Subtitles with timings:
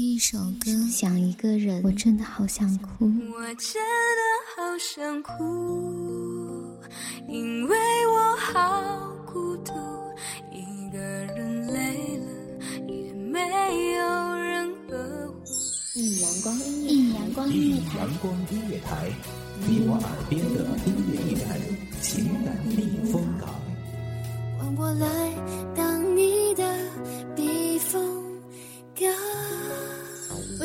[0.00, 3.04] 一首歌，想一个人，我真的好想哭。
[3.34, 4.22] 我真的
[4.54, 6.78] 好想哭，
[7.26, 7.76] 因为
[8.06, 9.72] 我好孤独，
[10.52, 12.26] 一个人累了
[12.86, 13.40] 也没
[13.94, 15.42] 有人呵护。
[15.96, 19.10] 一阳光音乐，一阳光音乐台，阳光音乐台，
[19.66, 21.58] 你我耳边的音乐驿站，
[22.00, 22.76] 情感避
[23.10, 23.48] 风港。
[24.60, 25.34] 换我来
[25.74, 26.62] 当你的
[27.34, 28.00] 避风
[28.94, 29.47] 港。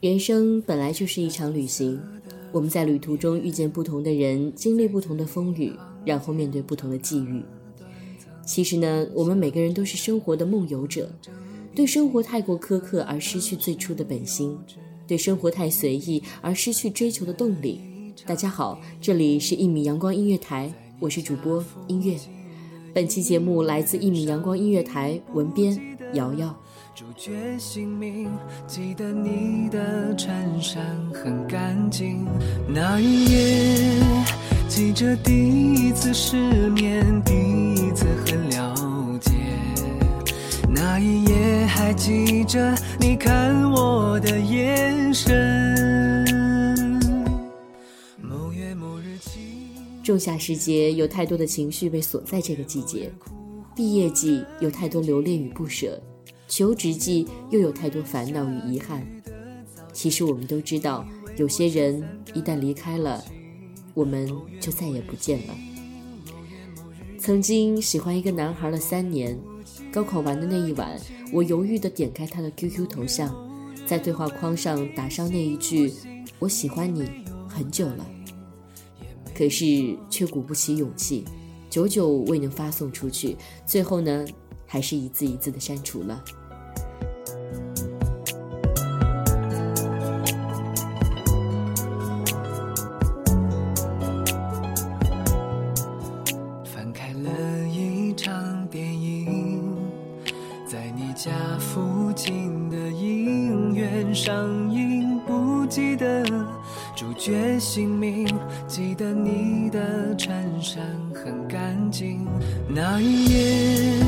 [0.00, 2.00] 人生本来就是一场旅行，
[2.52, 5.74] 我们在旅途中遇见不同的人，经历不同的风雨，
[6.06, 7.42] 然后面对不同的际遇。
[8.46, 11.12] 其实呢，我们每个人都是生活的梦游者，
[11.74, 14.56] 对生活太过苛刻而失去最初的本心，
[15.06, 17.82] 对生活太随意而失去追求的动力。
[18.24, 22.18] 大家好，这里是一米阳光音乐台，我是主播音乐。
[22.94, 25.78] 本期节目来自一米阳光音乐台，文编
[26.14, 26.58] 瑶瑶。
[27.00, 28.30] 主角姓名，
[28.66, 30.84] 记得你的衬衫
[31.14, 32.26] 很干净。
[32.68, 34.04] 那一夜，
[34.68, 35.32] 记着第
[35.72, 36.36] 一次失
[36.68, 37.32] 眠，第
[37.72, 38.74] 一次很了
[39.18, 39.32] 解。
[40.68, 45.34] 那一夜，还记着你看我的眼神。
[48.20, 49.72] 某月某日起，
[50.02, 53.08] 仲夏时节，有太多的情绪被锁在这个季节；
[53.74, 55.98] 毕业季，有太多留恋与不舍。
[56.50, 59.06] 求职季又有太多烦恼与遗憾。
[59.92, 61.06] 其实我们都知道，
[61.36, 62.02] 有些人
[62.34, 63.24] 一旦离开了，
[63.94, 64.28] 我们
[64.60, 65.54] 就再也不见了。
[67.20, 69.38] 曾经喜欢一个男孩了三年，
[69.92, 71.00] 高考完的那一晚，
[71.32, 73.32] 我犹豫地点开他的 QQ 头像，
[73.86, 75.92] 在对话框上打上那一句
[76.40, 77.08] “我喜欢你
[77.48, 78.04] 很久了”，
[79.36, 81.24] 可是却鼓不起勇气，
[81.68, 83.36] 久久未能发送出去。
[83.64, 84.26] 最后呢，
[84.66, 86.24] 还是一字一字的删除了。
[104.22, 106.22] 上映不记得
[106.94, 108.28] 主角姓名，
[108.68, 112.26] 记得你的衬衫很干净。
[112.68, 114.04] 那一夜，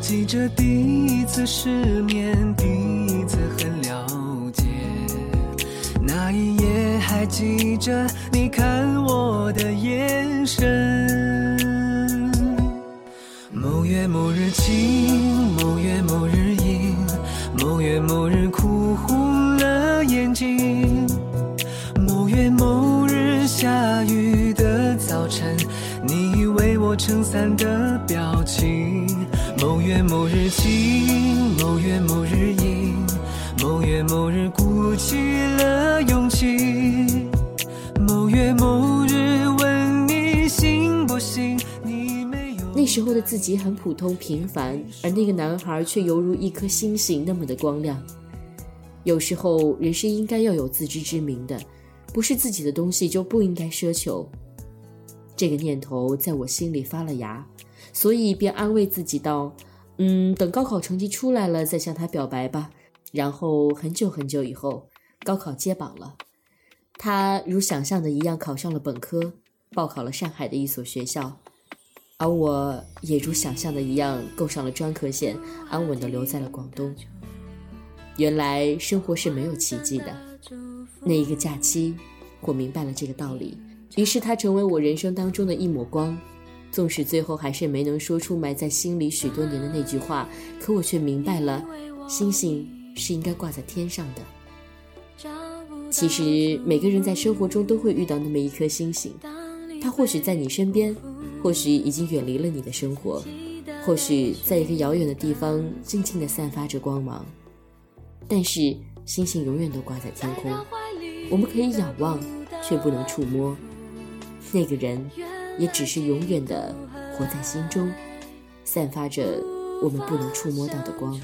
[0.00, 1.68] 记着第一次失
[2.04, 4.06] 眠，第一次很了
[4.54, 4.64] 解。
[6.00, 12.32] 那一夜，还记着你看我的眼神。
[13.52, 16.96] 某月某日晴，某月某日阴，
[17.60, 18.71] 某月某日哭
[23.62, 25.56] 下雨的早晨，
[26.04, 29.06] 你为我撑伞的表情。
[29.60, 32.92] 某月某日晴，某月某日阴，
[33.62, 35.16] 某月某日鼓起
[35.58, 37.30] 了勇气。
[38.00, 41.56] 某月某日问你信不信？
[41.84, 42.64] 你没有。
[42.74, 47.96] 那时候的自己很普通平凡，而那个男孩却犹如一颗星星那么的光亮。
[49.04, 51.56] 有时候，人是应该要有自知之明的。
[52.12, 54.28] 不是自己的东西就不应该奢求。
[55.34, 57.44] 这个念头在我心里发了芽，
[57.92, 59.52] 所以便安慰自己道
[59.98, 62.70] ：“嗯，等高考成绩出来了再向他表白吧。”
[63.12, 64.88] 然后很久很久以后，
[65.24, 66.14] 高考揭榜了，
[66.94, 69.34] 他如想象的一样考上了本科，
[69.74, 71.38] 报考了上海的一所学校，
[72.16, 75.36] 而我也如想象的一样够上了专科线，
[75.68, 76.94] 安稳的留在了广东。
[78.16, 80.16] 原来生活是没有奇迹的。
[81.04, 81.94] 那一个假期，
[82.40, 83.58] 我明白了这个道理，
[83.96, 86.16] 于是它成为我人生当中的一抹光。
[86.70, 90.26] 纵使最后还是没能说出埋在心里许多年的那句话，
[90.58, 91.62] 可我却明白了，
[92.08, 92.66] 星星
[92.96, 95.28] 是应该挂在天上的。
[95.90, 99.12] 其实每个人在生活中都会遇到那么一颗星星，
[99.82, 100.96] 它或许在你身边，
[101.42, 103.22] 或许已经远离了你的生活，
[103.84, 107.26] 或许在一个遥远的地方静静地散发着光芒，
[108.26, 110.50] 但是星星永远都挂在天空，
[111.32, 112.20] 我们可以仰望，
[112.62, 113.56] 却不能触摸。
[114.52, 115.10] 那个人，
[115.58, 116.74] 也只是永远的
[117.16, 117.90] 活在心中，
[118.66, 119.42] 散发着
[119.82, 121.18] 我们不能触摸到的光。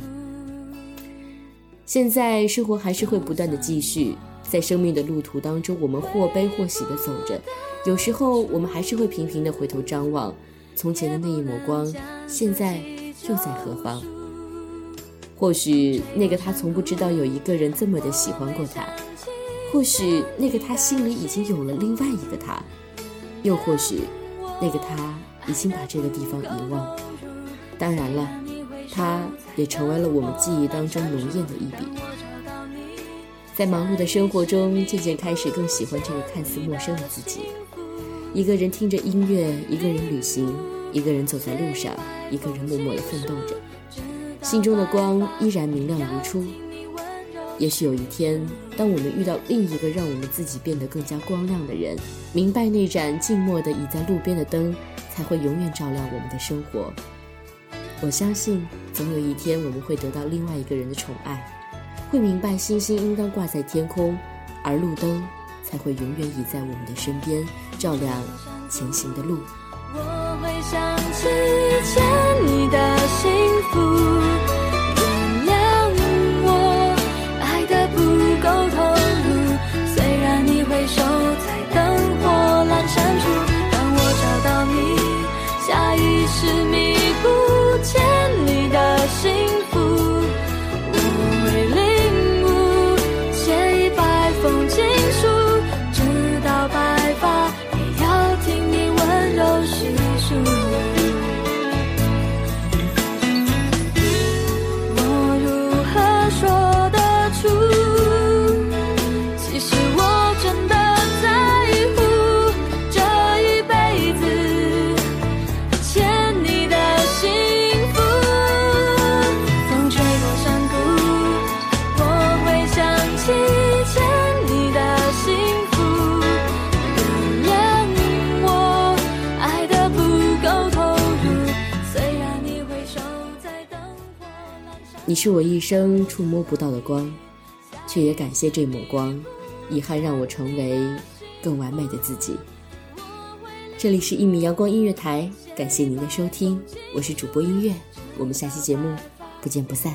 [1.84, 7.38] 现在生活还是会不断的继续，在生命的路途当中，我们或悲或喜的走着，
[7.84, 10.34] 有时候我们还是会频频的回头张望，
[10.74, 11.86] 从前的那一抹光，
[12.26, 12.80] 现在
[13.28, 14.02] 又在何方？
[15.36, 18.86] 或许那个他从不知道有一个人这么的喜欢过他，
[19.70, 22.62] 或许那个他心里已经有了另外一个他。
[23.42, 24.00] 又或许，
[24.60, 25.14] 那个他
[25.46, 26.96] 已经把这个地方遗忘。
[27.78, 28.28] 当然了，
[28.92, 29.22] 他
[29.54, 31.86] 也成为了我们记忆当中浓艳的一笔。
[33.54, 37.42] 在忙碌的生活中，渐渐开始更喜欢这个看似陌生的自己。
[38.34, 40.52] 一个人听着音乐，一个人旅行，
[40.92, 41.94] 一个人走在路上，
[42.30, 43.54] 一个人默默地奋斗着，
[44.42, 46.44] 心中的光依然明亮如初。
[47.58, 48.40] 也许有一天，
[48.76, 51.96] 当我们遇到另一个让我们自己变得更加光亮的人，
[52.32, 54.74] 明白那盏静默的倚在路边的灯，
[55.12, 56.92] 才会永远照亮我们的生活。
[58.00, 61.44] 我相信，总有一天我们会得到另外一个人的宠爱，
[62.10, 64.16] 会明白星星应当挂在天空，
[64.62, 65.20] 而路灯
[65.64, 67.44] 才会永远倚在我们的身边，
[67.76, 68.22] 照亮
[68.70, 69.38] 前行的路。
[69.94, 72.27] 我会想起以前
[135.08, 137.10] 你是我一生触摸不到的光，
[137.86, 139.18] 却也感谢这抹光，
[139.70, 140.78] 遗憾让我成为
[141.42, 142.36] 更完美的自己。
[143.78, 146.60] 这里是一米阳光音乐台，感谢您的收听，
[146.94, 147.72] 我是主播音乐，
[148.18, 148.94] 我们下期节目
[149.40, 149.94] 不见不散。